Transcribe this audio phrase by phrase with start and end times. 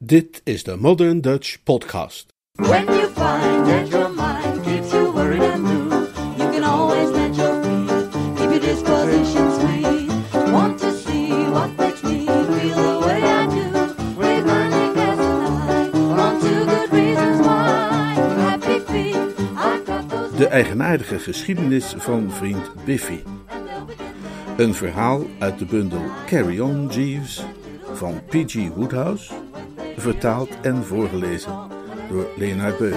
[0.00, 2.26] Dit is de Modern Dutch Podcast.
[2.52, 7.34] When you find that your mind keeps you worried and blue, you can always let
[7.34, 10.52] your feet keep your disposition sweet.
[10.52, 13.94] Want to see what makes me feel the way I do?
[14.16, 18.14] We're burning gas tonight on two good reasons why.
[18.38, 19.16] Happy feet,
[19.56, 20.36] I've got those.
[20.36, 23.18] De eigenaardige geschiedenis van vriend Biffy.
[24.56, 27.44] Een verhaal uit de bundel Carry On Jeeves
[27.92, 28.68] van P.G.
[28.74, 29.32] Woodhouse,
[30.00, 31.52] vertaald en voorgelezen
[32.08, 32.96] door Leonard feet.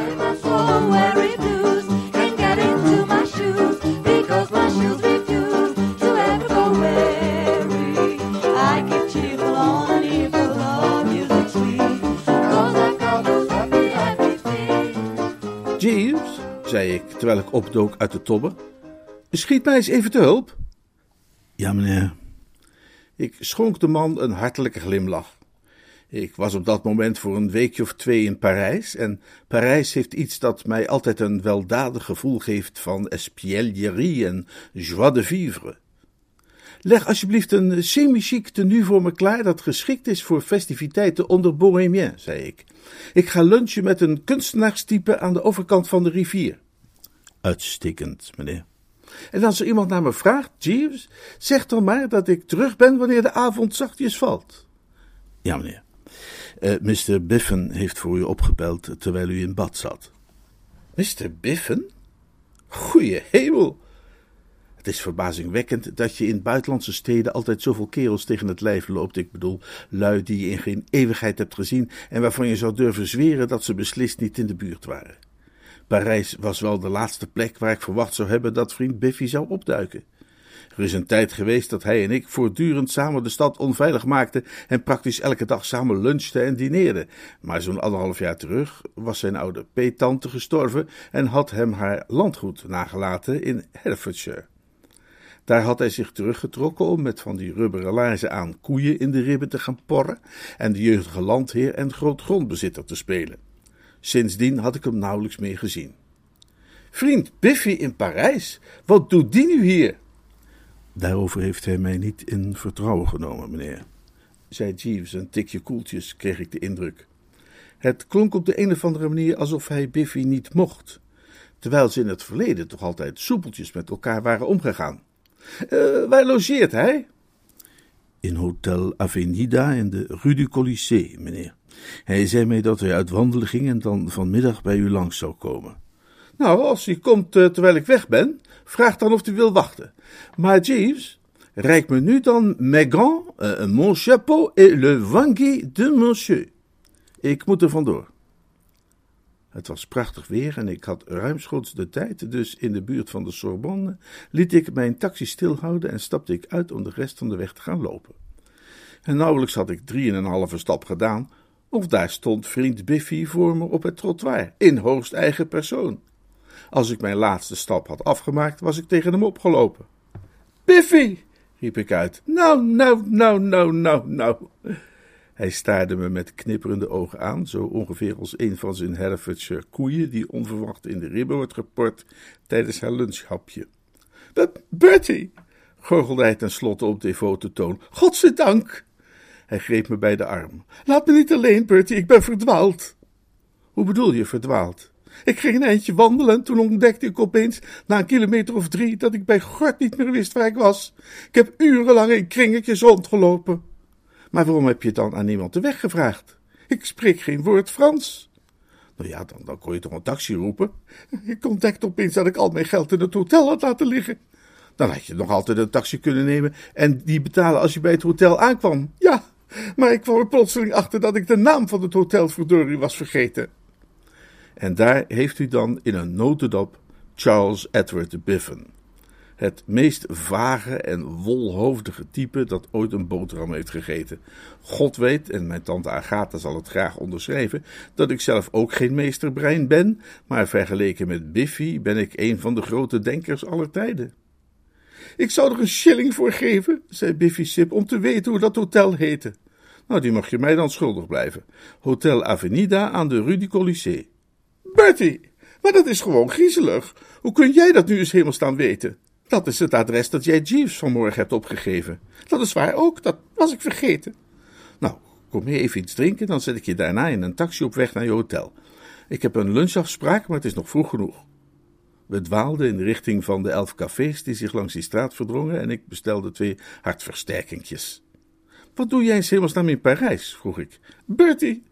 [15.81, 18.51] Jeeves, zei ik terwijl ik opdook uit de tobbe,
[19.31, 20.55] schiet mij eens even te hulp.
[21.55, 22.13] Ja, meneer.
[23.15, 25.39] Ik schonk de man een hartelijke glimlach.
[26.11, 30.13] Ik was op dat moment voor een weekje of twee in Parijs, en Parijs heeft
[30.13, 35.77] iets dat mij altijd een weldadig gevoel geeft van espièglerie en joie de vivre.
[36.81, 42.13] Leg alsjeblieft een semi-chic tenue voor me klaar dat geschikt is voor festiviteiten onder Bohémien,
[42.15, 42.63] zei ik.
[43.13, 46.59] Ik ga lunchen met een kunstenaarstype aan de overkant van de rivier.
[47.41, 48.65] Uitstekend, meneer.
[49.31, 52.97] En als er iemand naar me vraagt, Jeeves, zeg dan maar dat ik terug ben
[52.97, 54.67] wanneer de avond zachtjes valt.
[55.41, 55.83] Ja, meneer.
[56.61, 57.25] Eh, Mr.
[57.25, 60.11] Biffen heeft voor u opgebeld terwijl u in bad zat.
[60.95, 61.31] Mr.
[61.39, 61.89] Biffen?
[62.67, 63.79] Goeie hemel!
[64.75, 69.17] Het is verbazingwekkend dat je in buitenlandse steden altijd zoveel kerels tegen het lijf loopt.
[69.17, 69.59] Ik bedoel,
[69.89, 73.63] lui die je in geen eeuwigheid hebt gezien en waarvan je zou durven zweren dat
[73.63, 75.17] ze beslist niet in de buurt waren.
[75.87, 79.49] Parijs was wel de laatste plek waar ik verwacht zou hebben dat vriend Biffy zou
[79.49, 80.03] opduiken.
[80.77, 84.45] Er is een tijd geweest dat hij en ik voortdurend samen de stad onveilig maakten
[84.67, 87.09] en praktisch elke dag samen lunchten en dineerden.
[87.41, 92.67] Maar zo'n anderhalf jaar terug was zijn oude peetante gestorven en had hem haar landgoed
[92.67, 94.45] nagelaten in Herefordshire.
[95.43, 99.21] Daar had hij zich teruggetrokken om met van die rubberen laarzen aan koeien in de
[99.21, 100.19] ribben te gaan porren
[100.57, 103.37] en de jeugdige landheer en grootgrondbezitter te spelen.
[103.99, 105.95] Sindsdien had ik hem nauwelijks meer gezien.
[106.91, 109.99] Vriend Biffy in Parijs, wat doet die nu hier?
[110.93, 113.83] Daarover heeft hij mij niet in vertrouwen genomen, meneer,
[114.49, 117.07] zei Jeeves een tikje koeltjes, kreeg ik de indruk.
[117.77, 120.99] Het klonk op de een of andere manier alsof hij Biffy niet mocht,
[121.59, 125.01] terwijl ze in het verleden toch altijd soepeltjes met elkaar waren omgegaan.
[125.69, 127.07] Eh, waar logeert hij?
[128.19, 131.55] In Hotel Avenida in de Rue du Colisée, meneer.
[132.03, 135.33] Hij zei mij dat hij uit wandelen ging en dan vanmiddag bij u langs zou
[135.33, 135.75] komen.
[136.41, 139.93] Nou, als hij komt eh, terwijl ik weg ben, vraag dan of hij wil wachten.
[140.35, 141.19] Maar Jeeves,
[141.53, 146.49] reik me nu dan mes gants, eh, mon chapeau et le wangi de monsieur.
[147.19, 148.09] Ik moet er vandoor.
[149.49, 153.23] Het was prachtig weer en ik had ruimschoots de tijd, dus in de buurt van
[153.23, 153.97] de Sorbonne
[154.31, 157.53] liet ik mijn taxi stilhouden en stapte ik uit om de rest van de weg
[157.53, 158.13] te gaan lopen.
[159.01, 161.29] En nauwelijks had ik drieënhalve stap gedaan,
[161.69, 165.99] of daar stond vriend Biffy voor me op het trottoir, in hoogst eigen persoon.
[166.69, 169.85] Als ik mijn laatste stap had afgemaakt, was ik tegen hem opgelopen.
[170.65, 171.17] Biffy!
[171.59, 172.21] riep ik uit.
[172.25, 174.35] Nou, nou, nou, nou, nou, nou.
[175.33, 180.09] Hij staarde me met knipperende ogen aan, zo ongeveer als een van zijn Herefordshire koeien
[180.09, 182.05] die onverwacht in de ribben wordt geport
[182.47, 183.67] tijdens haar lunchhapje.
[184.33, 185.33] "B- Bertie,
[185.79, 188.85] gorgelde hij tenslotte op devote toon, godzijdank.
[189.45, 190.65] Hij greep me bij de arm.
[190.85, 192.95] Laat me niet alleen, Bertie, ik ben verdwaald.
[193.73, 194.90] Hoe bedoel je verdwaald?
[195.23, 198.97] Ik ging een eindje wandelen en toen ontdekte ik opeens, na een kilometer of drie,
[198.97, 200.93] dat ik bij God niet meer wist waar ik was.
[201.27, 203.61] Ik heb urenlang in kringetjes rondgelopen.
[204.31, 206.37] Maar waarom heb je dan aan niemand de weg gevraagd?
[206.67, 208.29] Ik spreek geen woord Frans.
[208.95, 210.71] Nou ja, dan, dan kon je toch een taxi roepen?
[211.25, 214.17] Ik ontdekte opeens dat ik al mijn geld in het hotel had laten liggen.
[214.75, 217.91] Dan had je nog altijd een taxi kunnen nemen en die betalen als je bij
[217.91, 218.91] het hotel aankwam.
[218.97, 219.23] Ja,
[219.75, 222.95] maar ik kwam er plotseling achter dat ik de naam van het hotel verdorie was
[222.95, 223.49] vergeten.
[224.61, 226.79] En daar heeft u dan in een notendop
[227.15, 228.65] Charles Edward Biffen.
[229.35, 234.19] Het meest vage en wolhoofdige type dat ooit een boterham heeft gegeten.
[234.61, 237.65] God weet, en mijn tante Agatha zal het graag onderschrijven,
[237.95, 242.55] dat ik zelf ook geen meesterbrein ben, maar vergeleken met Biffy ben ik een van
[242.55, 244.13] de grote denkers aller tijden.
[245.17, 248.55] Ik zou er een shilling voor geven, zei Biffy Sip, om te weten hoe dat
[248.55, 249.33] hotel heette.
[249.87, 251.43] Nou, die mag je mij dan schuldig blijven.
[251.79, 254.09] Hotel Avenida aan de Rue du Colisée.
[254.73, 255.19] Bertie,
[255.61, 256.95] maar dat is gewoon griezelig.
[257.21, 258.97] Hoe kun jij dat nu eens helemaal staan weten?
[259.27, 261.99] Dat is het adres dat jij Jeeves vanmorgen hebt opgegeven.
[262.27, 264.15] Dat is waar ook, dat was ik vergeten.
[264.79, 264.95] Nou,
[265.29, 267.93] kom mee even iets drinken, dan zet ik je daarna in een taxi op weg
[267.93, 268.53] naar je hotel.
[269.09, 271.25] Ik heb een lunchafspraak, maar het is nog vroeg genoeg.
[272.05, 275.59] We dwaalden in de richting van de elf cafés die zich langs die straat verdrongen
[275.61, 278.03] en ik bestelde twee hartversterkingjes.
[278.75, 280.35] Wat doe jij in hemelsnaam in Parijs?
[280.35, 280.79] vroeg ik.
[281.05, 281.63] Bertie,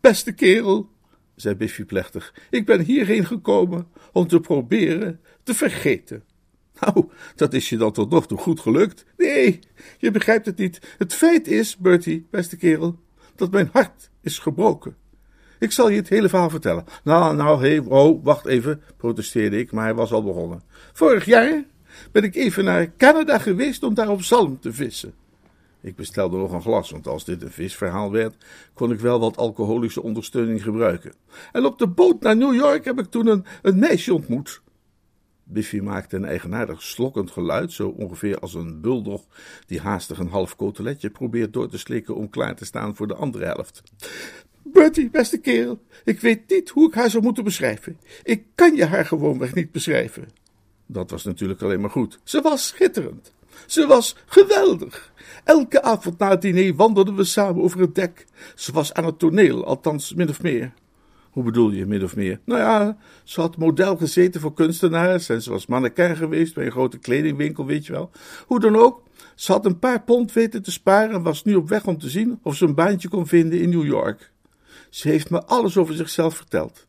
[0.00, 0.88] beste kerel,
[1.36, 6.24] zei Biffy plechtig, ik ben hierheen gekomen om te proberen te vergeten.
[6.80, 9.04] Nou, dat is je dan tot nog toe goed gelukt.
[9.16, 9.58] Nee,
[9.98, 10.94] je begrijpt het niet.
[10.98, 12.98] Het feit is, Bertie, beste kerel,
[13.34, 14.96] dat mijn hart is gebroken.
[15.58, 16.84] Ik zal je het hele verhaal vertellen.
[17.04, 20.62] Nou, nou, hé, oh, wacht even, protesteerde ik, maar hij was al begonnen.
[20.92, 21.64] Vorig jaar
[22.12, 25.14] ben ik even naar Canada geweest om daar op zalm te vissen.
[25.86, 28.34] Ik bestelde nog een glas, want als dit een visverhaal werd,
[28.74, 31.12] kon ik wel wat alcoholische ondersteuning gebruiken.
[31.52, 34.62] En op de boot naar New York heb ik toen een, meisje ontmoet.
[35.44, 39.24] Biffy maakte een eigenaardig slokkend geluid, zo ongeveer als een buldog
[39.66, 43.14] die haastig een half koteletje probeert door te slikken om klaar te staan voor de
[43.14, 43.82] andere helft.
[44.62, 47.98] Bertie, beste kerel, ik weet niet hoe ik haar zou moeten beschrijven.
[48.22, 50.28] Ik kan je haar gewoonweg niet beschrijven.
[50.86, 52.18] Dat was natuurlijk alleen maar goed.
[52.24, 53.34] Ze was schitterend.
[53.66, 55.12] Ze was geweldig.
[55.44, 58.26] Elke avond na het diner wandelden we samen over het dek.
[58.54, 60.72] Ze was aan het toneel, althans min of meer.
[61.30, 62.40] Hoe bedoel je, min of meer?
[62.44, 66.70] Nou ja, ze had model gezeten voor kunstenaars en ze was mannequin geweest bij een
[66.70, 68.10] grote kledingwinkel, weet je wel.
[68.46, 69.02] Hoe dan ook,
[69.34, 72.08] ze had een paar pond weten te sparen en was nu op weg om te
[72.08, 74.32] zien of ze een baantje kon vinden in New York.
[74.90, 76.85] Ze heeft me alles over zichzelf verteld.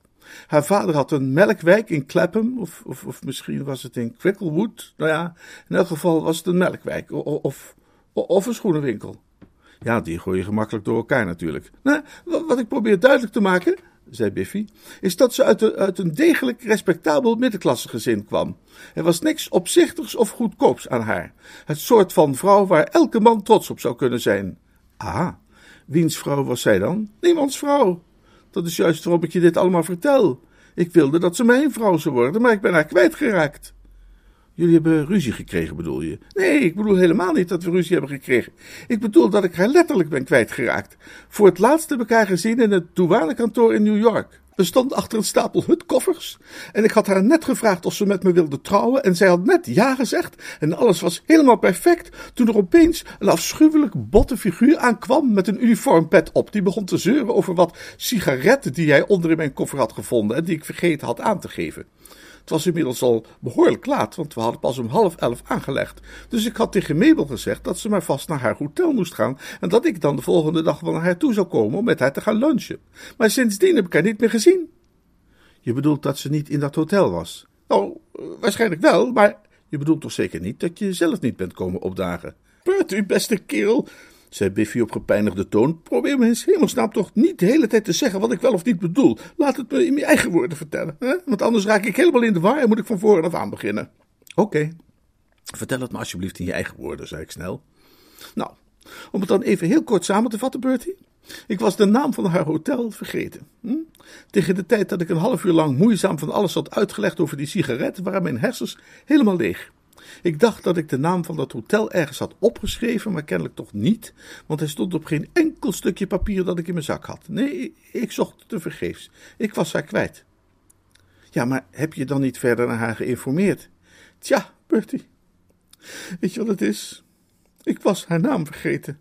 [0.47, 4.94] Haar vader had een melkwijk in Clapham, of, of, of misschien was het in Cricklewood.
[4.97, 5.33] Nou ja,
[5.69, 7.75] in elk geval was het een melkwijk, of,
[8.13, 9.15] of, een schoenenwinkel.
[9.79, 11.71] Ja, die gooi je gemakkelijk door elkaar natuurlijk.
[11.83, 12.01] Nou,
[12.47, 13.75] wat ik probeer duidelijk te maken,
[14.09, 14.68] zei Biffy,
[15.01, 18.57] is dat ze uit, uit een degelijk respectabel middenklassegezin kwam.
[18.94, 21.33] Er was niks opzichtigs of goedkoops aan haar.
[21.65, 24.57] Het soort van vrouw waar elke man trots op zou kunnen zijn.
[24.97, 25.30] Ah,
[25.85, 27.09] wiens vrouw was zij dan?
[27.21, 28.03] Niemands vrouw.
[28.57, 30.39] Dat is juist waarom ik je dit allemaal vertel.
[30.75, 33.74] Ik wilde dat ze mijn vrouw zou worden, maar ik ben haar kwijtgeraakt.
[34.54, 36.18] Jullie hebben ruzie gekregen, bedoel je?
[36.33, 38.54] Nee, ik bedoel helemaal niet dat we ruzie hebben gekregen.
[38.88, 40.98] Ik bedoel dat ik haar letterlijk ben kwijtgeraakt.
[41.27, 44.42] Voor het laatst heb ik haar gezien in het douanekantoor in New York.
[44.57, 46.38] We stonden achter een stapel hutkoffers
[46.71, 49.45] en ik had haar net gevraagd of ze met me wilde trouwen en zij had
[49.45, 54.77] net ja gezegd en alles was helemaal perfect toen er opeens een afschuwelijk botte figuur
[54.77, 59.31] aankwam met een uniformpet op die begon te zeuren over wat sigaretten die hij onder
[59.31, 61.86] in mijn koffer had gevonden en die ik vergeten had aan te geven.
[62.47, 65.99] Het was inmiddels al behoorlijk laat, want we hadden pas om half elf aangelegd.
[66.29, 69.38] Dus ik had tegen Mabel gezegd dat ze maar vast naar haar hotel moest gaan
[69.59, 71.99] en dat ik dan de volgende dag wel naar haar toe zou komen om met
[71.99, 72.79] haar te gaan lunchen.
[73.17, 74.69] Maar sindsdien heb ik haar niet meer gezien.
[75.59, 77.47] Je bedoelt dat ze niet in dat hotel was?
[77.67, 77.97] Nou,
[78.39, 82.35] waarschijnlijk wel, maar je bedoelt toch zeker niet dat je zelf niet bent komen opdagen?
[82.63, 83.88] Bert, u beste kerel,
[84.29, 85.81] zei Biffy op gepijnigde toon.
[85.81, 88.63] Probeer me in hemelsnaam toch niet de hele tijd te zeggen wat ik wel of
[88.63, 89.18] niet bedoel.
[89.38, 91.15] Laat het me in mijn eigen woorden vertellen, hè?
[91.25, 93.50] want anders raak ik helemaal in de war en moet ik van voren af aan
[93.50, 93.89] beginnen.
[94.35, 94.69] Oké,
[95.44, 97.62] vertel het me alsjeblieft in je eigen woorden, zei ik snel.
[98.35, 98.51] Nou,
[99.12, 100.95] om het dan even heel kort samen te vatten, Bertie.
[101.47, 103.47] Ik was de naam van haar hotel vergeten.
[103.62, 103.75] Hm?
[104.30, 107.38] Tegen de tijd dat ik een half uur lang moeizaam van alles had uitgelegd over
[107.38, 109.71] die sigaret, waren mijn hersens helemaal leeg.
[110.21, 113.74] Ik dacht dat ik de naam van dat hotel ergens had opgeschreven, maar kennelijk toch
[113.74, 114.13] niet,
[114.45, 117.27] want hij stond op geen enkel stukje papier dat ik in mijn zak had.
[117.27, 119.09] Nee, ik zocht te vergeefs.
[119.38, 120.26] Ik was haar kwijt.
[121.31, 123.69] Ja, maar heb je dan niet verder naar haar geïnformeerd?
[124.19, 125.07] Tja, Bertie,
[126.19, 127.04] weet je wat het is?
[127.64, 128.99] Ik was haar naam vergeten.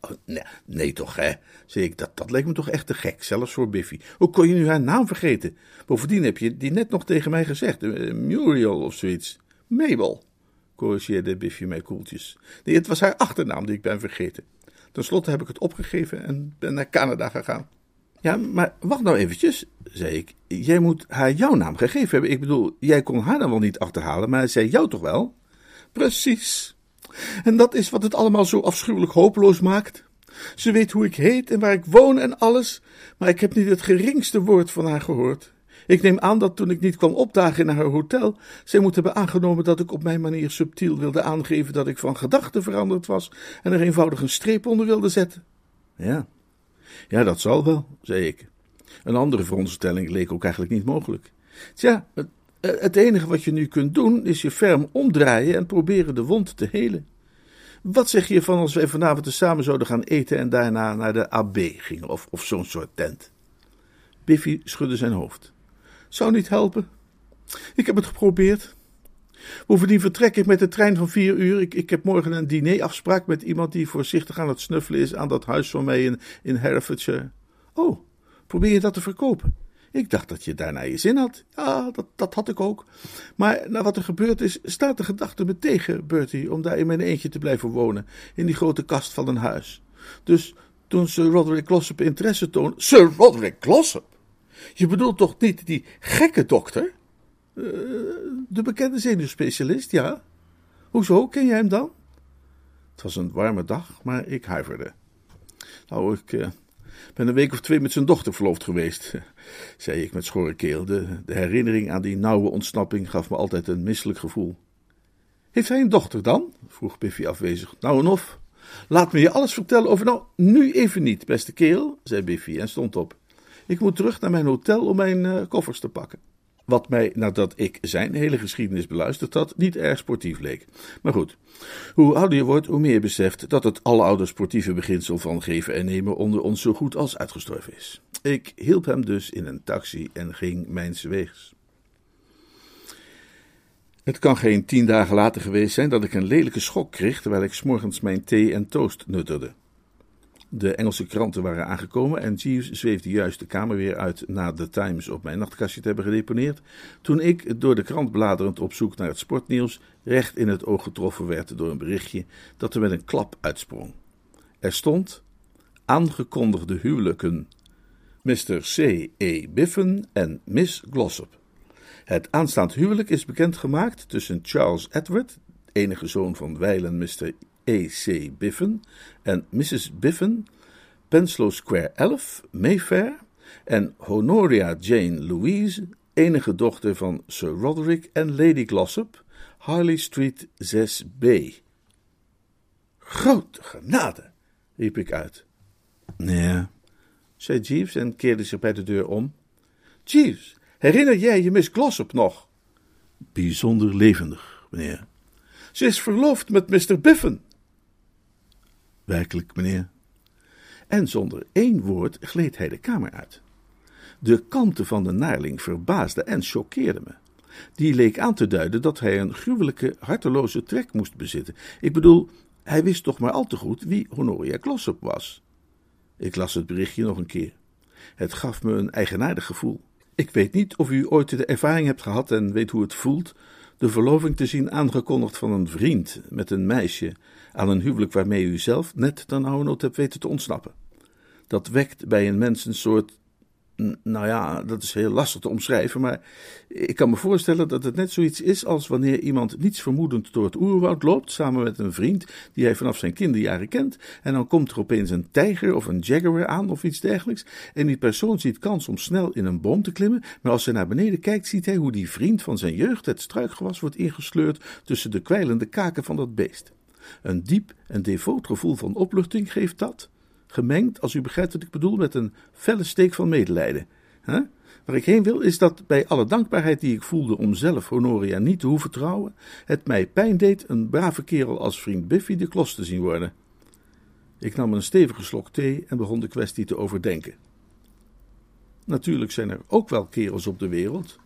[0.00, 1.32] Oh, nee, nee, toch, hè?
[1.66, 4.00] Zei ik, dat, dat leek me toch echt te gek, zelfs voor Biffy.
[4.18, 5.56] Hoe kon je nu haar naam vergeten?
[5.86, 9.38] Bovendien heb je die net nog tegen mij gezegd, uh, Muriel of zoiets.
[9.76, 10.22] Mabel,
[10.76, 12.38] corrigeerde Biffy mij koeltjes.
[12.64, 14.44] Nee, het was haar achternaam die ik ben vergeten.
[14.92, 17.68] Ten slotte heb ik het opgegeven en ben naar Canada gegaan.
[18.20, 20.34] Ja, maar wacht nou eventjes, zei ik.
[20.46, 22.30] Jij moet haar jouw naam gegeven hebben.
[22.30, 25.34] Ik bedoel, jij kon haar dan wel niet achterhalen, maar zij jou toch wel?
[25.92, 26.76] Precies.
[27.44, 30.04] En dat is wat het allemaal zo afschuwelijk hopeloos maakt.
[30.54, 32.82] Ze weet hoe ik heet en waar ik woon en alles,
[33.18, 35.52] maar ik heb niet het geringste woord van haar gehoord.
[35.86, 39.14] Ik neem aan dat toen ik niet kwam opdagen in haar hotel, zij moet hebben
[39.14, 43.30] aangenomen dat ik op mijn manier subtiel wilde aangeven dat ik van gedachten veranderd was
[43.62, 45.44] en er eenvoudig een streep onder wilde zetten.
[45.96, 46.26] Ja,
[47.08, 48.48] ja, dat zal wel, zei ik.
[49.04, 51.32] Een andere veronderstelling leek ook eigenlijk niet mogelijk.
[51.74, 52.28] Tja, het,
[52.60, 56.56] het enige wat je nu kunt doen is je ferm omdraaien en proberen de wond
[56.56, 57.06] te helen.
[57.82, 61.30] Wat zeg je van als wij vanavond samen zouden gaan eten en daarna naar de
[61.30, 63.32] AB gingen, of, of zo'n soort tent?
[64.24, 65.52] Biffy schudde zijn hoofd.
[66.12, 66.88] Zou niet helpen.
[67.74, 68.74] Ik heb het geprobeerd.
[69.66, 71.60] Bovendien vertrek ik met de trein van vier uur.
[71.60, 75.28] Ik, ik heb morgen een dinerafspraak met iemand die voorzichtig aan het snuffelen is aan
[75.28, 77.30] dat huis van mij in, in Herefordshire.
[77.74, 78.00] Oh,
[78.46, 79.56] probeer je dat te verkopen?
[79.92, 81.44] Ik dacht dat je daarna je zin had.
[81.56, 82.86] Ja, dat, dat had ik ook.
[83.36, 86.86] Maar na wat er gebeurd is, staat de gedachte me tegen, Bertie, om daar in
[86.86, 89.82] mijn eentje te blijven wonen, in die grote kast van een huis.
[90.22, 90.54] Dus
[90.88, 92.74] toen Sir Roderick Glossop interesse toonde...
[92.76, 94.11] Sir Roderick Glossop?
[94.74, 96.92] Je bedoelt toch niet die gekke dokter?
[97.54, 97.64] Uh,
[98.48, 100.22] de bekende zenuwspecialist, ja.
[100.90, 101.92] Hoezo, ken jij hem dan?
[102.92, 104.92] Het was een warme dag, maar ik huiverde.
[105.88, 106.46] Nou, ik uh,
[107.14, 109.14] ben een week of twee met zijn dochter verloofd geweest,
[109.76, 110.84] zei ik met schorre keel.
[110.84, 114.56] De, de herinnering aan die nauwe ontsnapping gaf me altijd een misselijk gevoel.
[115.50, 116.54] Heeft hij een dochter dan?
[116.68, 117.74] vroeg Biffy afwezig.
[117.80, 118.40] Nou en of.
[118.88, 120.04] Laat me je alles vertellen over.
[120.04, 123.16] Nou, nu even niet, beste kerel, zei Biffy en stond op.
[123.66, 126.18] Ik moet terug naar mijn hotel om mijn uh, koffers te pakken.
[126.64, 130.66] Wat mij, nadat ik zijn hele geschiedenis beluisterd had, niet erg sportief leek.
[131.02, 131.36] Maar goed,
[131.94, 135.74] hoe ouder je wordt, hoe meer je beseft dat het aloude sportieve beginsel van geven
[135.74, 138.02] en nemen onder ons zo goed als uitgestorven is.
[138.22, 141.54] Ik hielp hem dus in een taxi en ging mijns weegs.
[144.04, 147.42] Het kan geen tien dagen later geweest zijn dat ik een lelijke schok kreeg terwijl
[147.42, 149.52] ik s'morgens mijn thee en toast nutterde.
[150.54, 154.68] De Engelse kranten waren aangekomen en Jeeves zweefde juist de kamer weer uit na de
[154.68, 156.60] Times op mijn nachtkastje te hebben gedeponeerd,
[157.00, 160.82] toen ik, door de krant bladerend op zoek naar het sportnieuws, recht in het oog
[160.82, 162.24] getroffen werd door een berichtje
[162.56, 163.92] dat er met een klap uitsprong.
[164.58, 165.22] Er stond:
[165.84, 167.48] aangekondigde huwelijken
[168.22, 168.58] Mr.
[168.58, 169.08] C.
[169.16, 169.48] E.
[169.48, 171.38] Biffen en Miss Glossop.
[172.04, 175.38] Het aanstaand huwelijk is bekendgemaakt tussen Charles Edward,
[175.72, 177.32] enige zoon van wijlen Mr.
[177.64, 178.30] E.C.
[178.38, 178.82] Biffen
[179.22, 179.98] en Mrs.
[179.98, 180.46] Biffen,
[181.08, 183.18] Penslow Square 11, Mayfair,
[183.64, 189.24] en Honoria Jane Louise, enige dochter van Sir Roderick en Lady Glossop,
[189.58, 191.26] Harley Street 6b.
[192.98, 194.30] Grote genade,
[194.76, 195.44] riep ik uit.
[196.16, 196.66] Nee,
[197.36, 199.32] zei Jeeves en keerde zich bij de deur om.
[200.04, 202.48] Jeeves, herinner jij je Miss Glossop nog?
[203.32, 205.06] Bijzonder levendig, meneer.
[205.72, 207.00] Ze is verloofd met Mr.
[207.00, 207.40] Biffen.
[209.12, 209.88] Werkelijk, meneer.
[210.86, 213.40] En zonder één woord gleed hij de kamer uit.
[214.18, 217.14] De kalmte van de naarling verbaasde en choqueerde me.
[217.74, 221.54] Die leek aan te duiden dat hij een gruwelijke, harteloze trek moest bezitten.
[221.80, 222.28] Ik bedoel,
[222.62, 225.42] hij wist toch maar al te goed wie Honoria Glossop was.
[226.16, 227.52] Ik las het berichtje nog een keer.
[228.14, 229.80] Het gaf me een eigenaardig gevoel.
[230.14, 233.34] Ik weet niet of u ooit de ervaring hebt gehad en weet hoe het voelt
[233.82, 237.14] de verloving te zien aangekondigd van een vriend met een meisje
[237.52, 240.72] aan een huwelijk waarmee u zelf net dan oude nood hebt weten te ontsnappen.
[241.46, 243.12] Dat wekt bij een mens een soort
[244.02, 246.20] nou ja, dat is heel lastig te omschrijven, maar
[246.68, 250.44] ik kan me voorstellen dat het net zoiets is als wanneer iemand niets vermoedend door
[250.44, 254.46] het oerwoud loopt, samen met een vriend die hij vanaf zijn kinderjaren kent, en dan
[254.46, 257.44] komt er opeens een tijger of een jaguar aan of iets dergelijks,
[257.74, 260.74] en die persoon ziet kans om snel in een boom te klimmen, maar als hij
[260.74, 264.64] naar beneden kijkt, ziet hij hoe die vriend van zijn jeugd het struikgewas wordt ingesleurd
[264.84, 266.72] tussen de kwijlende kaken van dat beest.
[267.22, 270.10] Een diep en devoot gevoel van opluchting geeft dat,
[270.46, 273.86] gemengd, als u begrijpt wat ik bedoel, met een felle steek van medelijden.
[274.24, 274.40] Huh?
[274.84, 278.38] Waar ik heen wil, is dat bij alle dankbaarheid die ik voelde om zelf Honoria
[278.38, 282.48] niet te hoeven trouwen, het mij pijn deed een brave kerel als vriend Biffy de
[282.48, 283.32] klos te zien worden.
[284.38, 287.34] Ik nam een stevige slok thee en begon de kwestie te overdenken.
[288.84, 291.18] Natuurlijk zijn er ook wel kerels op de wereld,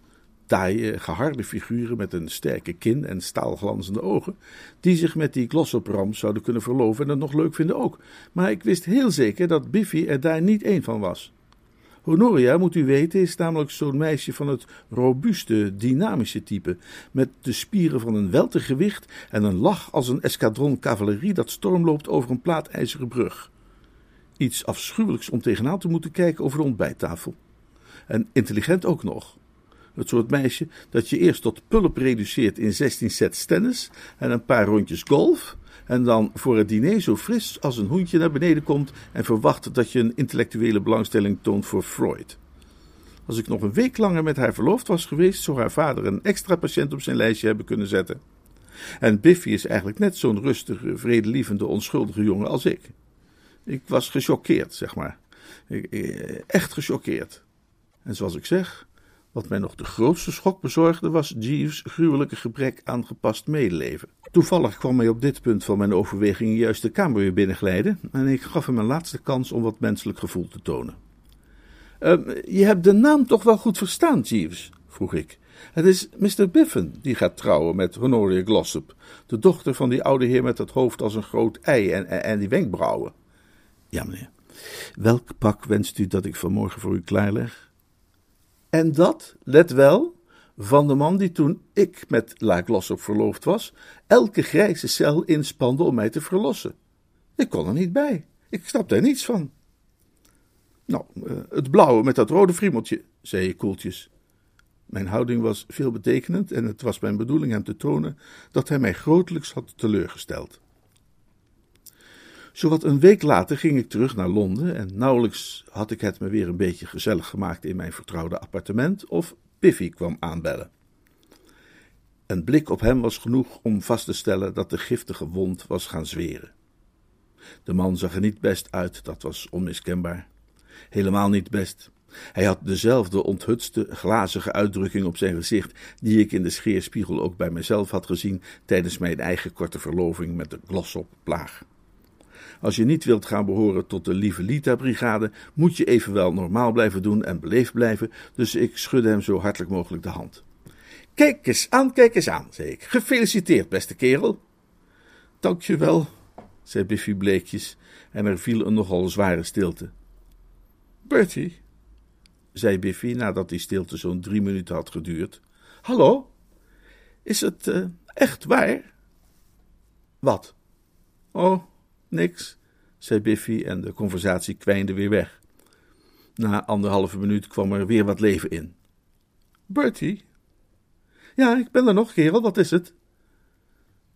[0.47, 4.37] taaie, geharde figuren met een sterke kin en staalglanzende ogen,
[4.81, 7.99] die zich met die glossopram zouden kunnen verloven en het nog leuk vinden ook.
[8.33, 11.33] Maar ik wist heel zeker dat Biffy er daar niet één van was.
[12.03, 16.77] Honoria, moet u weten, is namelijk zo'n meisje van het robuuste, dynamische type,
[17.11, 22.09] met de spieren van een weltergewicht en een lach als een eskadron cavalerie dat stormloopt
[22.09, 23.51] over een plaatijzeren brug.
[24.37, 27.35] Iets afschuwelijks om tegenaan te moeten kijken over de ontbijttafel.
[28.07, 29.37] En intelligent ook nog.
[29.97, 34.45] Het soort meisje dat je eerst tot pulp reduceert in 16 sets tennis en een
[34.45, 35.57] paar rondjes golf.
[35.85, 39.75] En dan voor het diner zo fris als een hoentje naar beneden komt en verwacht
[39.75, 42.39] dat je een intellectuele belangstelling toont voor Freud.
[43.27, 46.23] Als ik nog een week langer met haar verloofd was geweest, zou haar vader een
[46.23, 48.21] extra patiënt op zijn lijstje hebben kunnen zetten.
[49.01, 52.81] En Biffy is eigenlijk net zo'n rustige, vredelievende, onschuldige jongen als ik.
[53.65, 55.19] Ik was gechoqueerd, zeg maar.
[56.47, 57.43] echt gechoqueerd.
[58.03, 58.86] En zoals ik zeg,
[59.37, 64.09] wat mij nog de grootste schok bezorgde was Jeeves' gruwelijke gebrek aan gepast medeleven.
[64.31, 68.27] Toevallig kwam mij op dit punt van mijn overwegingen juist de kamer weer binnenglijden en
[68.27, 70.95] ik gaf hem een laatste kans om wat menselijk gevoel te tonen.
[72.01, 72.13] Uh,
[72.45, 74.71] je hebt de naam toch wel goed verstaan, Jeeves?
[74.89, 75.39] vroeg ik.
[75.73, 76.51] Het is Mr.
[76.51, 78.95] Biffen die gaat trouwen met Honoria Glossop,
[79.27, 82.25] de dochter van die oude heer met het hoofd als een groot ei en, en,
[82.25, 83.13] en die wenkbrauwen.
[83.89, 84.31] Ja, meneer.
[84.95, 87.66] Welk pak wenst u dat ik vanmorgen voor u klaarleg?
[88.71, 90.17] En dat, let wel,
[90.57, 93.73] van de man die toen ik met La Glossop verloofd was,
[94.07, 96.75] elke grijze cel inspande om mij te verlossen.
[97.35, 98.27] Ik kon er niet bij.
[98.49, 99.51] Ik snapte er niets van.
[100.85, 104.11] Nou, eh, het blauwe met dat rode friemeltje, zei ik koeltjes.
[104.87, 108.19] Mijn houding was veelbetekenend en het was mijn bedoeling hem te tonen
[108.51, 110.61] dat hij mij grotelijks had teleurgesteld.
[112.57, 116.29] Zowat een week later ging ik terug naar Londen en nauwelijks had ik het me
[116.29, 120.71] weer een beetje gezellig gemaakt in mijn vertrouwde appartement of Piffy kwam aanbellen.
[122.27, 125.87] Een blik op hem was genoeg om vast te stellen dat de giftige wond was
[125.87, 126.53] gaan zweren.
[127.65, 130.29] De man zag er niet best uit, dat was onmiskenbaar.
[130.91, 131.91] Helemaal niet best.
[132.33, 137.37] Hij had dezelfde onthutste, glazige uitdrukking op zijn gezicht die ik in de scheerspiegel ook
[137.37, 141.63] bij mezelf had gezien tijdens mijn eigen korte verloving met de Glossop-plaag.
[142.61, 144.43] Als je niet wilt gaan behoren tot de lieve
[145.55, 149.71] moet je evenwel normaal blijven doen en beleefd blijven, dus ik schudde hem zo hartelijk
[149.71, 150.45] mogelijk de hand.
[151.15, 152.83] Kijk eens aan, kijk eens aan, zei ik.
[152.83, 154.41] Gefeliciteerd, beste kerel.
[155.41, 156.09] Dank je wel,
[156.63, 157.77] zei Biffy bleekjes,
[158.11, 159.91] en er viel een nogal zware stilte.
[161.03, 161.61] Bertie,
[162.53, 165.41] zei Biffy nadat die stilte zo'n drie minuten had geduurd.
[165.83, 166.31] Hallo,
[167.23, 168.95] is het uh, echt waar?
[170.19, 170.55] Wat?
[171.31, 171.63] Oh,
[172.09, 172.59] niks,
[172.99, 175.41] zei Biffy en de conversatie kwijnde weer weg.
[176.35, 178.75] Na anderhalve minuut kwam er weer wat leven in.
[179.67, 180.25] Bertie?
[181.35, 182.93] Ja, ik ben er nog, kerel, wat is het?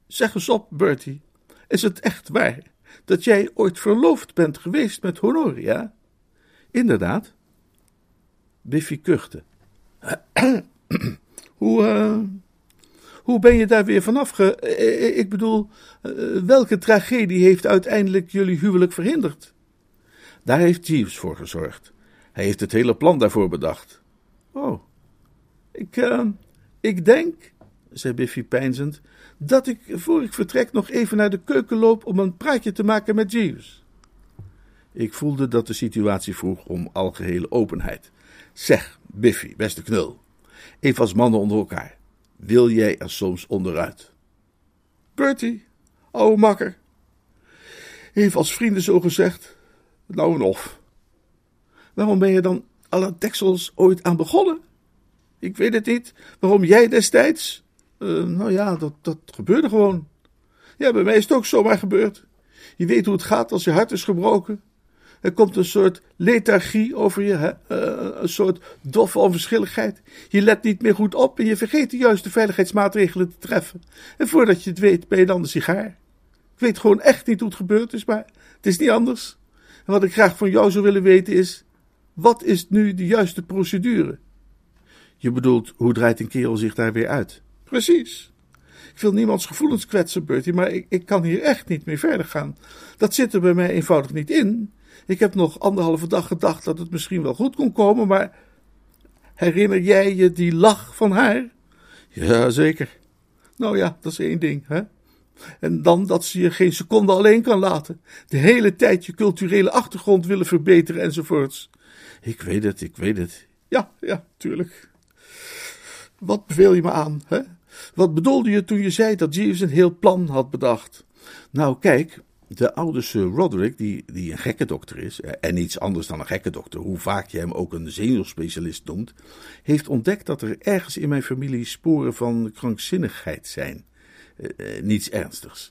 [0.06, 1.20] Zeg eens op, Bertie,
[1.68, 2.62] is het echt waar
[3.04, 5.94] dat jij ooit verloofd bent geweest met Honoria?
[6.70, 7.34] Inderdaad.
[8.62, 9.42] Biffy kuchte.
[11.56, 12.18] hoe, uh,
[13.22, 14.56] hoe ben je daar weer vanaf ge...
[15.16, 15.68] Ik bedoel,
[16.44, 19.54] welke tragedie heeft uiteindelijk jullie huwelijk verhinderd?
[20.44, 21.92] Daar heeft Jeeves voor gezorgd.
[22.32, 24.02] Hij heeft het hele plan daarvoor bedacht.
[24.52, 24.82] Oh,
[25.72, 26.24] ik, uh,
[26.80, 27.52] ik denk,
[27.92, 29.00] zei Biffy peinzend,
[29.36, 32.84] dat ik voor ik vertrek nog even naar de keuken loop om een praatje te
[32.84, 33.84] maken met Jeeves.
[34.92, 38.10] Ik voelde dat de situatie vroeg om algehele openheid.
[38.52, 40.20] Zeg, Biffy, beste knul,
[40.80, 41.98] even als mannen onder elkaar,
[42.40, 44.12] wil jij er soms onderuit?
[45.14, 45.64] Bertie,
[46.10, 46.78] ouwe makker,
[48.12, 49.56] even als vrienden zo gezegd,
[50.06, 50.80] nou en of.
[51.94, 54.60] Waarom ben je dan alle deksels ooit aan begonnen?
[55.38, 56.14] Ik weet het niet.
[56.38, 57.62] Waarom jij destijds?
[57.98, 60.08] Uh, nou ja, dat, dat gebeurde gewoon.
[60.78, 62.24] Ja, bij mij is het ook zomaar gebeurd.
[62.76, 64.62] Je weet hoe het gaat als je hart is gebroken.
[65.20, 67.48] Er komt een soort lethargie over je, hè?
[67.48, 70.02] Uh, een soort doffe onverschilligheid.
[70.28, 73.82] Je let niet meer goed op en je vergeet de juiste veiligheidsmaatregelen te treffen.
[74.16, 75.86] En voordat je het weet, ben je dan de sigaar.
[76.54, 78.24] Ik weet gewoon echt niet hoe het gebeurd is, maar
[78.56, 79.38] het is niet anders.
[79.86, 81.64] En wat ik graag van jou zou willen weten is:
[82.12, 84.18] wat is nu de juiste procedure?
[85.16, 87.42] Je bedoelt, hoe draait een kerel zich daar weer uit?
[87.64, 88.32] Precies.
[88.94, 92.26] Ik wil niemands gevoelens kwetsen, Bertie, maar ik, ik kan hier echt niet meer verder
[92.26, 92.56] gaan.
[92.96, 94.72] Dat zit er bij mij eenvoudig niet in.
[95.06, 98.36] Ik heb nog anderhalve dag gedacht dat het misschien wel goed kon komen, maar.
[99.34, 101.48] Herinner jij je die lach van haar?
[102.08, 102.98] Ja, zeker.
[103.56, 104.80] Nou ja, dat is één ding, hè?
[105.60, 108.00] En dan dat ze je geen seconde alleen kan laten.
[108.28, 111.70] De hele tijd je culturele achtergrond willen verbeteren enzovoorts.
[112.20, 113.46] Ik weet het, ik weet het.
[113.68, 114.90] Ja, ja, tuurlijk.
[116.18, 117.40] Wat beveel je me aan, hè?
[117.94, 121.04] Wat bedoelde je toen je zei dat Jeeves een heel plan had bedacht?
[121.50, 122.20] Nou, kijk,
[122.54, 126.20] de oude Sir Roderick, die, die een gekke dokter is, eh, en niets anders dan
[126.20, 129.14] een gekke dokter, hoe vaak je hem ook een zenuwspecialist noemt,
[129.62, 133.84] heeft ontdekt dat er ergens in mijn familie sporen van krankzinnigheid zijn.
[134.36, 135.70] Uh, uh, niets ernstigs.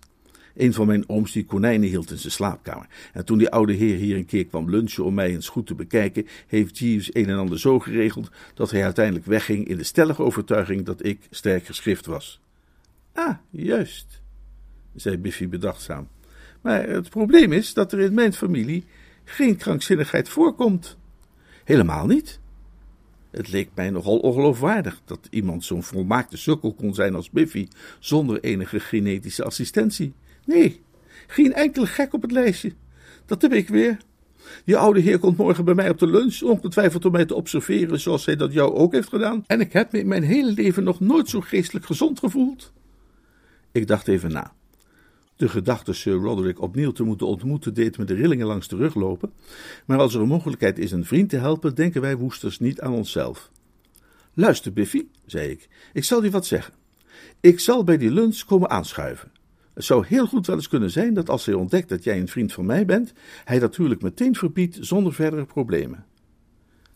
[0.55, 2.87] Een van mijn ooms die konijnen hield in zijn slaapkamer.
[3.13, 5.75] En toen die oude heer hier een keer kwam lunchen om mij eens goed te
[5.75, 10.23] bekijken, heeft Jeeves een en ander zo geregeld dat hij uiteindelijk wegging in de stellige
[10.23, 12.41] overtuiging dat ik sterk geschrift was.
[13.13, 14.21] Ah, juist,
[14.95, 16.07] zei Biffy bedachtzaam.
[16.61, 18.85] Maar het probleem is dat er in mijn familie
[19.23, 20.97] geen krankzinnigheid voorkomt.
[21.63, 22.39] Helemaal niet.
[23.31, 27.67] Het leek mij nogal ongeloofwaardig dat iemand zo'n volmaakte sukkel kon zijn als Biffy
[27.99, 30.13] zonder enige genetische assistentie.
[30.45, 30.81] Nee,
[31.27, 32.73] geen enkele gek op het lijstje.
[33.25, 33.97] Dat heb ik weer.
[34.65, 37.99] Die oude heer komt morgen bij mij op de lunch, ongetwijfeld om mij te observeren
[37.99, 39.43] zoals hij dat jou ook heeft gedaan.
[39.47, 42.73] En ik heb me in mijn hele leven nog nooit zo geestelijk gezond gevoeld.
[43.71, 44.53] Ik dacht even na.
[45.39, 48.95] De gedachte Sir Roderick opnieuw te moeten ontmoeten deed me de rillingen langs de rug
[48.95, 49.32] lopen,
[49.86, 52.93] maar als er een mogelijkheid is een vriend te helpen, denken wij woesters niet aan
[52.93, 53.52] onszelf.
[54.34, 56.73] Luister, Biffy, zei ik, ik zal je wat zeggen.
[57.39, 59.32] Ik zal bij die lunch komen aanschuiven.
[59.73, 62.28] Het zou heel goed wel eens kunnen zijn dat als hij ontdekt dat jij een
[62.28, 63.13] vriend van mij bent,
[63.45, 66.06] hij dat huwelijk meteen verbiedt zonder verdere problemen.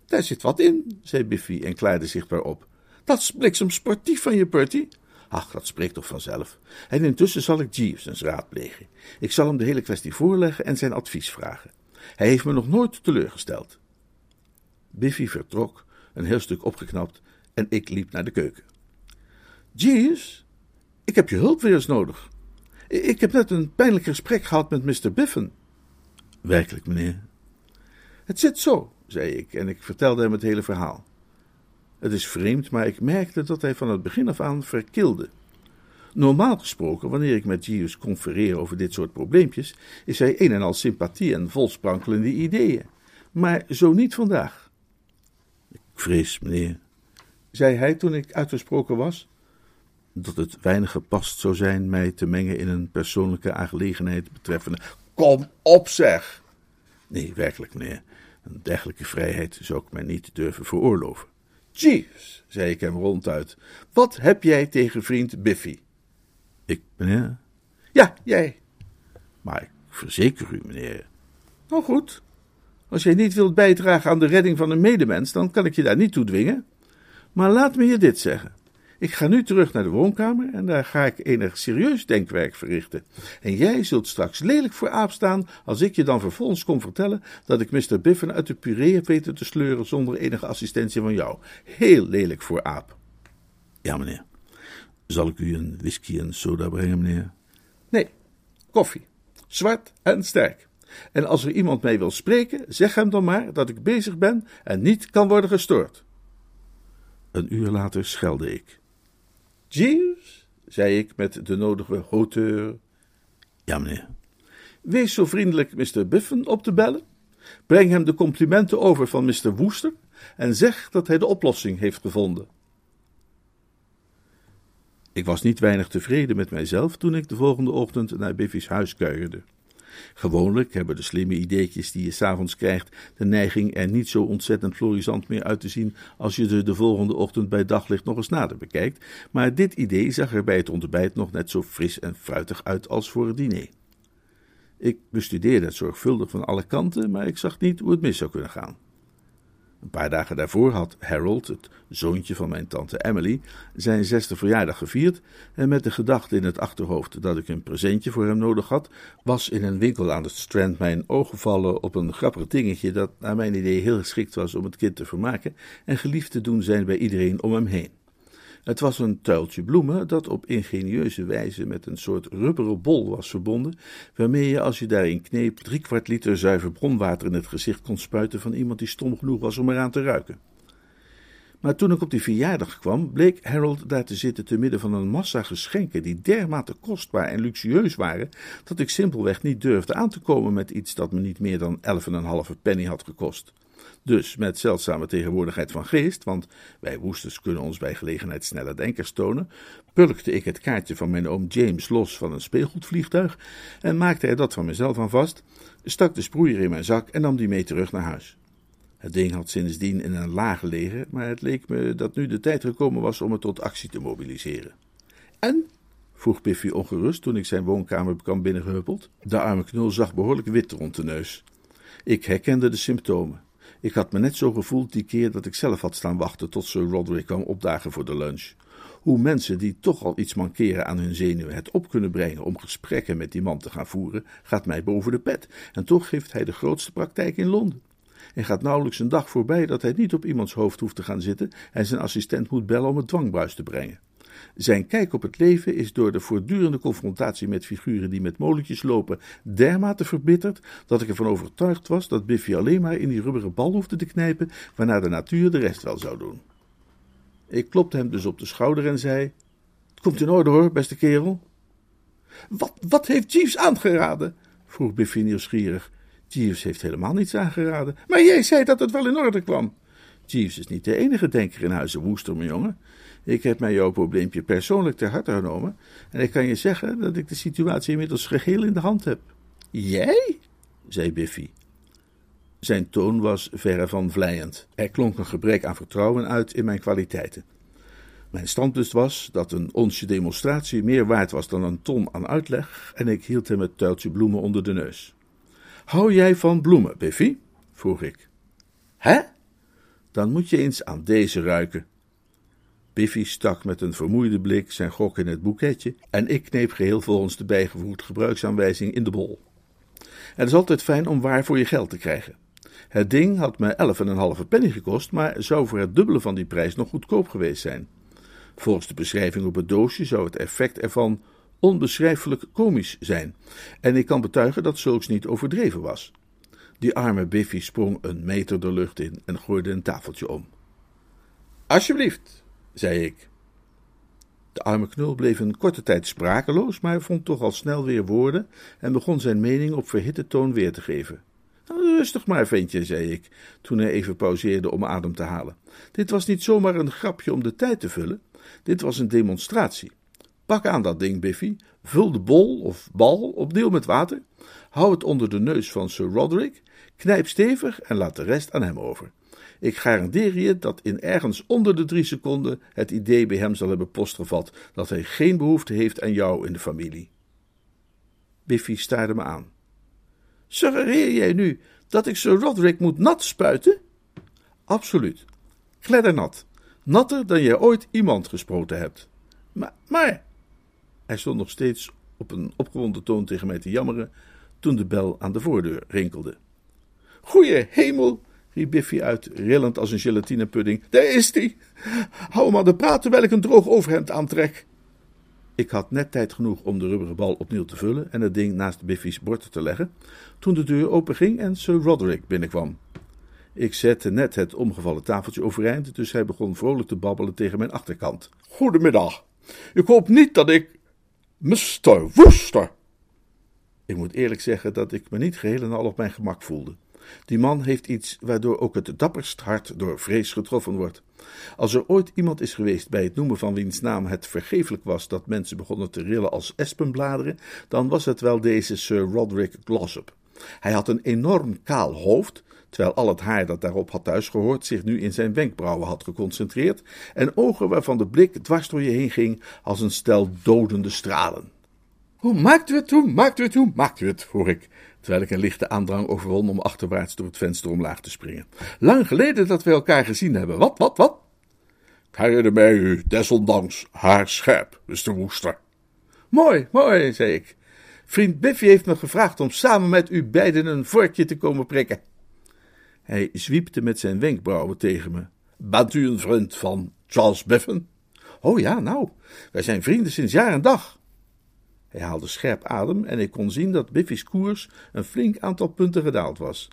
[0.05, 2.67] Daar zit wat in, zei Biffy en klaarde zichtbaar op.
[3.03, 4.87] Dat is bliksem sportief van je, Bertie.
[5.33, 6.59] Ach, dat spreekt toch vanzelf.
[6.89, 8.87] En intussen zal ik Jeeves eens raadplegen.
[9.19, 11.71] Ik zal hem de hele kwestie voorleggen en zijn advies vragen.
[12.15, 13.79] Hij heeft me nog nooit teleurgesteld.
[14.89, 17.21] Biffy vertrok, een heel stuk opgeknapt,
[17.53, 18.63] en ik liep naar de keuken.
[19.71, 20.45] Jeeves,
[21.03, 22.29] ik heb je hulp weer eens nodig.
[22.87, 25.13] Ik heb net een pijnlijk gesprek gehad met Mr.
[25.13, 25.51] Biffen.
[26.41, 27.25] Werkelijk, meneer.
[28.25, 31.03] Het zit zo, zei ik, en ik vertelde hem het hele verhaal.
[32.03, 35.29] Het is vreemd, maar ik merkte dat hij van het begin af aan verkilde.
[36.13, 40.61] Normaal gesproken, wanneer ik met Jeeves confereer over dit soort probleempjes, is hij een en
[40.61, 42.83] al sympathie en vol sprankelende ideeën.
[43.31, 44.69] Maar zo niet vandaag.
[45.71, 46.79] Ik vrees, meneer,
[47.51, 49.27] zei hij toen ik uitgesproken was,
[50.13, 54.79] dat het weinig gepast zou zijn mij te mengen in een persoonlijke aangelegenheid betreffende.
[55.13, 56.43] Kom op, zeg!
[57.07, 58.01] Nee, werkelijk, meneer.
[58.43, 61.31] Een dergelijke vrijheid zou ik mij niet durven veroorloven.
[61.73, 63.57] Jeeves, zei ik hem ronduit,
[63.93, 65.79] wat heb jij tegen vriend Biffy?
[66.65, 67.37] Ik, meneer?
[67.91, 68.59] Ja, jij.
[69.41, 71.05] Maar ik verzeker u, meneer.
[71.67, 72.21] Nou goed,
[72.87, 75.83] als jij niet wilt bijdragen aan de redding van een medemens, dan kan ik je
[75.83, 76.65] daar niet toe dwingen.
[77.31, 78.51] Maar laat me je dit zeggen.
[79.03, 83.03] Ik ga nu terug naar de woonkamer en daar ga ik enig serieus denkwerk verrichten.
[83.41, 87.23] En jij zult straks lelijk voor aap staan als ik je dan vervolgens kom vertellen
[87.45, 88.01] dat ik Mr.
[88.01, 91.37] Biffen uit de puree heb weten te sleuren zonder enige assistentie van jou.
[91.63, 92.97] Heel lelijk voor aap.
[93.81, 94.23] Ja, meneer.
[95.07, 97.31] Zal ik u een whisky en soda brengen, meneer?
[97.89, 98.09] Nee,
[98.71, 99.05] koffie.
[99.47, 100.67] Zwart en sterk.
[101.11, 104.47] En als er iemand mij wil spreken, zeg hem dan maar dat ik bezig ben
[104.63, 106.03] en niet kan worden gestoord.
[107.31, 108.81] Een uur later schelde ik.
[109.73, 112.75] Jeeves, zei ik met de nodige hauteur.
[113.63, 114.07] Ja, meneer.
[114.81, 116.07] Wees zo vriendelijk Mr.
[116.07, 117.01] Biffen op te bellen.
[117.65, 119.55] Breng hem de complimenten over van Mr.
[119.55, 119.93] Woester
[120.37, 122.47] en zeg dat hij de oplossing heeft gevonden.
[125.13, 128.95] Ik was niet weinig tevreden met mijzelf toen ik de volgende ochtend naar Biffy's huis
[128.95, 129.41] kuierde.
[130.13, 134.75] Gewoonlijk hebben de slimme ideetjes die je s'avonds krijgt de neiging er niet zo ontzettend
[134.75, 138.29] florisant meer uit te zien als je ze de volgende ochtend bij daglicht nog eens
[138.29, 142.15] nader bekijkt, maar dit idee zag er bij het ontbijt nog net zo fris en
[142.15, 143.67] fruitig uit als voor het diner.
[144.77, 148.31] Ik bestudeerde het zorgvuldig van alle kanten, maar ik zag niet hoe het mis zou
[148.31, 148.77] kunnen gaan.
[149.83, 153.41] Een paar dagen daarvoor had Harold, het zoontje van mijn tante Emily,
[153.75, 155.21] zijn zesde verjaardag gevierd
[155.53, 158.89] en met de gedachte in het achterhoofd dat ik een presentje voor hem nodig had,
[159.23, 163.11] was in een winkel aan het Strand mijn oog gevallen op een grappig dingetje dat
[163.19, 166.63] naar mijn idee heel geschikt was om het kind te vermaken en geliefd te doen
[166.63, 168.02] zijn bij iedereen om hem heen.
[168.63, 173.29] Het was een tuiltje bloemen dat op ingenieuze wijze met een soort rubberen bol was
[173.29, 173.77] verbonden,
[174.15, 178.39] waarmee je als je daarin kneep driekwart liter zuiver bronwater in het gezicht kon spuiten
[178.39, 180.37] van iemand die stom genoeg was om eraan te ruiken.
[181.59, 184.93] Maar toen ik op die verjaardag kwam, bleek Harold daar te zitten te midden van
[184.93, 188.29] een massa geschenken die dermate kostbaar en luxueus waren,
[188.63, 191.77] dat ik simpelweg niet durfde aan te komen met iets dat me niet meer dan
[191.81, 193.53] elf en een halve penny had gekost.
[194.03, 196.47] Dus met zeldzame tegenwoordigheid van geest, want
[196.79, 199.49] wij woesters kunnen ons bij gelegenheid sneller denkers tonen,
[199.93, 203.37] pulkte ik het kaartje van mijn oom James los van een speelgoedvliegtuig
[203.81, 205.43] en maakte er dat van mezelf aan vast,
[205.83, 208.37] stak de sproeier in mijn zak en nam die mee terug naar huis.
[208.97, 212.39] Het ding had sindsdien in een laag gelegen, maar het leek me dat nu de
[212.39, 214.71] tijd gekomen was om het tot actie te mobiliseren.
[215.39, 215.65] En?
[216.13, 219.09] vroeg Biffy ongerust toen ik zijn woonkamer kwam binnengehuppeld.
[219.21, 221.43] De arme knul zag behoorlijk wit rond de neus.
[222.03, 223.41] Ik herkende de symptomen.
[223.83, 226.65] Ik had me net zo gevoeld die keer dat ik zelf had staan wachten tot
[226.65, 228.51] Sir Roderick kwam opdagen voor de lunch.
[229.01, 232.57] Hoe mensen die toch al iets mankeren aan hun zenuwen het op kunnen brengen om
[232.57, 235.47] gesprekken met die man te gaan voeren, gaat mij boven de pet.
[235.73, 237.81] En toch heeft hij de grootste praktijk in Londen.
[238.33, 241.21] En gaat nauwelijks een dag voorbij dat hij niet op iemands hoofd hoeft te gaan
[241.21, 243.99] zitten en zijn assistent moet bellen om het dwangbuis te brengen.
[244.55, 248.83] Zijn kijk op het leven is door de voortdurende confrontatie met figuren die met molentjes
[248.83, 253.53] lopen dermate verbitterd dat ik ervan overtuigd was dat Biffy alleen maar in die rubberen
[253.53, 256.41] bal hoefde te knijpen, waarna de natuur de rest wel zou doen.
[257.47, 259.31] Ik klopte hem dus op de schouder en zei:
[259.89, 261.39] Het komt in orde hoor, beste kerel.
[262.49, 264.35] Wat, wat heeft Jeeves aangeraden?
[264.65, 265.91] vroeg Biffy nieuwsgierig.
[266.27, 267.95] Jeeves heeft helemaal niets aangeraden.
[268.07, 269.73] Maar jij zei dat het wel in orde kwam.
[270.25, 272.77] Jeeves is niet de enige denker in huizen Woester, mijn jongen.
[273.23, 275.77] Ik heb mij jouw probleempje persoonlijk ter harte genomen
[276.09, 279.19] en ik kan je zeggen dat ik de situatie inmiddels geheel in de hand heb.
[279.69, 280.39] Jij?
[280.87, 281.49] zei Biffy.
[282.59, 284.67] Zijn toon was verre van vleiend.
[284.75, 287.43] Er klonk een gebrek aan vertrouwen uit in mijn kwaliteiten.
[288.29, 292.91] Mijn standpunt was dat een onsje demonstratie meer waard was dan een ton aan uitleg,
[292.95, 295.15] en ik hield hem het tuiltje bloemen onder de neus.
[295.85, 297.37] Hou jij van bloemen, Biffy?
[297.73, 298.29] vroeg ik.
[298.97, 299.19] Hè?
[300.11, 301.85] Dan moet je eens aan deze ruiken.
[302.93, 307.01] Biffy stak met een vermoeide blik zijn gok in het boeketje en ik kneep geheel
[307.01, 309.41] volgens de bijgevoerd gebruiksaanwijzing in de bol.
[310.35, 312.35] Het is altijd fijn om waar voor je geld te krijgen.
[312.89, 316.19] Het ding had me elf en een halve penny gekost, maar zou voor het dubbele
[316.19, 317.87] van die prijs nog goedkoop geweest zijn.
[318.55, 321.21] Volgens de beschrijving op het doosje zou het effect ervan
[321.59, 323.35] onbeschrijfelijk komisch zijn,
[323.81, 326.11] en ik kan betuigen dat zulks niet overdreven was.
[326.79, 330.47] Die arme Biffy sprong een meter de lucht in en gooide een tafeltje om.
[331.67, 332.42] Alsjeblieft,
[332.73, 333.27] zei ik.
[334.53, 338.47] De arme knul bleef een korte tijd sprakeloos, maar vond toch al snel weer woorden
[338.79, 341.21] en begon zijn mening op verhitte toon weer te geven.
[341.67, 343.29] Nou, rustig maar, ventje, zei ik,
[343.61, 345.55] toen hij even pauzeerde om adem te halen.
[345.91, 348.21] Dit was niet zomaar een grapje om de tijd te vullen,
[348.63, 349.91] dit was een demonstratie.
[350.45, 354.21] Pak aan dat ding, Biffy, vul de bol of bal opnieuw met water,
[354.69, 356.61] hou het onder de neus van Sir Roderick,
[356.95, 359.11] knijp stevig en laat de rest aan hem over.
[359.63, 363.67] Ik garandeer je dat in ergens onder de drie seconden het idee bij hem zal
[363.67, 367.09] hebben postgevat dat hij geen behoefte heeft aan jou in de familie.
[368.43, 369.51] Biffy staarde me aan.
[370.47, 373.77] Suggereer jij nu dat ik Sir Roderick moet nat spuiten?
[374.65, 375.25] Absoluut.
[375.79, 376.45] Kleddernat.
[376.83, 379.09] Natter dan jij ooit iemand gesproken hebt.
[379.51, 380.23] Maar, maar.
[381.05, 384.11] Hij stond nog steeds op een opgewonden toon tegen mij te jammeren
[384.59, 386.37] toen de bel aan de voordeur rinkelde.
[387.21, 388.21] Goeie hemel,
[388.53, 390.83] riep Biffy uit, rillend als een gelatinepudding.
[390.89, 391.57] Daar is die!
[392.29, 394.65] Hou maar de praat terwijl ik een droog overhemd aantrek.
[395.55, 398.53] Ik had net tijd genoeg om de rubberen bal opnieuw te vullen en het ding
[398.53, 399.91] naast Biffy's bord te leggen,
[400.39, 402.77] toen de deur openging en Sir Roderick binnenkwam.
[403.53, 407.71] Ik zette net het omgevallen tafeltje overeind, dus hij begon vrolijk te babbelen tegen mijn
[407.71, 408.29] achterkant.
[408.49, 409.23] Goedemiddag.
[409.73, 410.69] Ik hoop niet dat ik...
[411.37, 412.09] Mr.
[412.13, 412.71] Wooster.
[413.85, 416.75] Ik moet eerlijk zeggen dat ik me niet geheel en al op mijn gemak voelde.
[417.25, 421.01] Die man heeft iets waardoor ook het dapperst hart door vrees getroffen wordt.
[421.57, 425.07] Als er ooit iemand is geweest bij het noemen van wiens naam het vergeeflijk was
[425.07, 430.13] dat mensen begonnen te rillen als espenbladeren, dan was het wel deze Sir Roderick Glossop.
[430.59, 434.83] Hij had een enorm kaal hoofd, terwijl al het haar dat daarop had thuisgehoord zich
[434.83, 439.11] nu in zijn wenkbrauwen had geconcentreerd, en ogen waarvan de blik dwars door je heen
[439.11, 441.51] ging als een stel dodende stralen.
[442.15, 444.69] Hoe maakt u het, hoe maakt u het, hoe maakt u het, vroeg ik,
[445.03, 448.45] terwijl ik een lichte aandrang overwon om achterwaarts door het venster omlaag te springen.
[448.79, 450.57] Lang geleden dat we elkaar gezien hebben.
[450.57, 451.17] Wat, wat, wat?
[452.11, 455.13] Ik herinner mij u desondanks haar scherp, Mr.
[455.15, 455.57] Woester.
[456.29, 457.55] Mooi, mooi, zei ik.
[458.05, 461.99] Vriend Biffy heeft me gevraagd om samen met u beiden een vorkje te komen prikken.
[463.01, 465.25] Hij zwiepte met zijn wenkbrauwen tegen me.
[465.57, 467.87] Bent u een vriend van Charles Biffen?
[468.41, 469.09] Oh ja, nou,
[469.51, 470.99] wij zijn vrienden sinds jaar en dag.
[471.93, 476.03] Hij haalde scherp adem en ik kon zien dat Biffy's koers een flink aantal punten
[476.03, 476.67] gedaald was.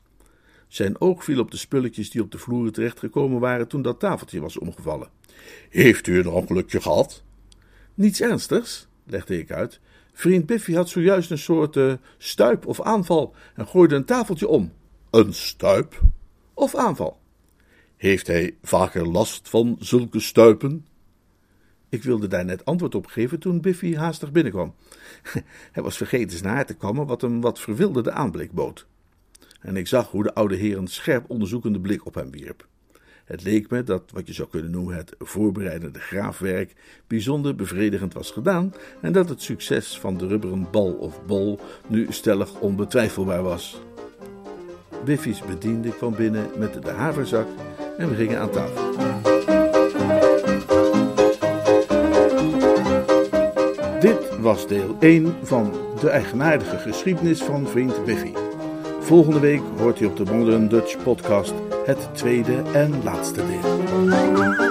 [0.69, 4.41] Zijn oog viel op de spulletjes die op de vloer terechtgekomen waren toen dat tafeltje
[4.41, 5.09] was omgevallen.
[5.71, 7.23] Heeft u een ongelukje gehad?
[7.95, 9.81] Niets ernstigs, legde ik uit.
[10.13, 14.73] Vriend Biffy had zojuist een soort uh, stuip of aanval en gooide een tafeltje om.
[15.11, 16.01] Een stuip?
[16.55, 17.19] Of aanval.
[17.97, 20.87] Heeft hij vaker last van zulke stuipen?
[21.91, 24.75] Ik wilde daar net antwoord op geven toen Biffy haastig binnenkwam.
[25.73, 28.87] Hij was vergeten zijn haar te kammen, wat hem wat verwilderde aanblik bood.
[29.61, 32.69] En ik zag hoe de oude heer een scherp onderzoekende blik op hem wierp.
[33.25, 36.75] Het leek me dat wat je zou kunnen noemen het voorbereidende graafwerk
[37.07, 42.07] bijzonder bevredigend was gedaan en dat het succes van de rubberen bal of bol nu
[42.09, 43.81] stellig onbetwijfelbaar was.
[45.05, 47.47] Biffy's bediende kwam binnen met de haverzak
[47.99, 49.30] en we gingen aan tafel.
[54.41, 58.33] Was deel 1 van de eigenaardige geschiedenis van vriend Biffy.
[59.01, 64.70] Volgende week hoort u op de Modern Dutch podcast het tweede en laatste deel.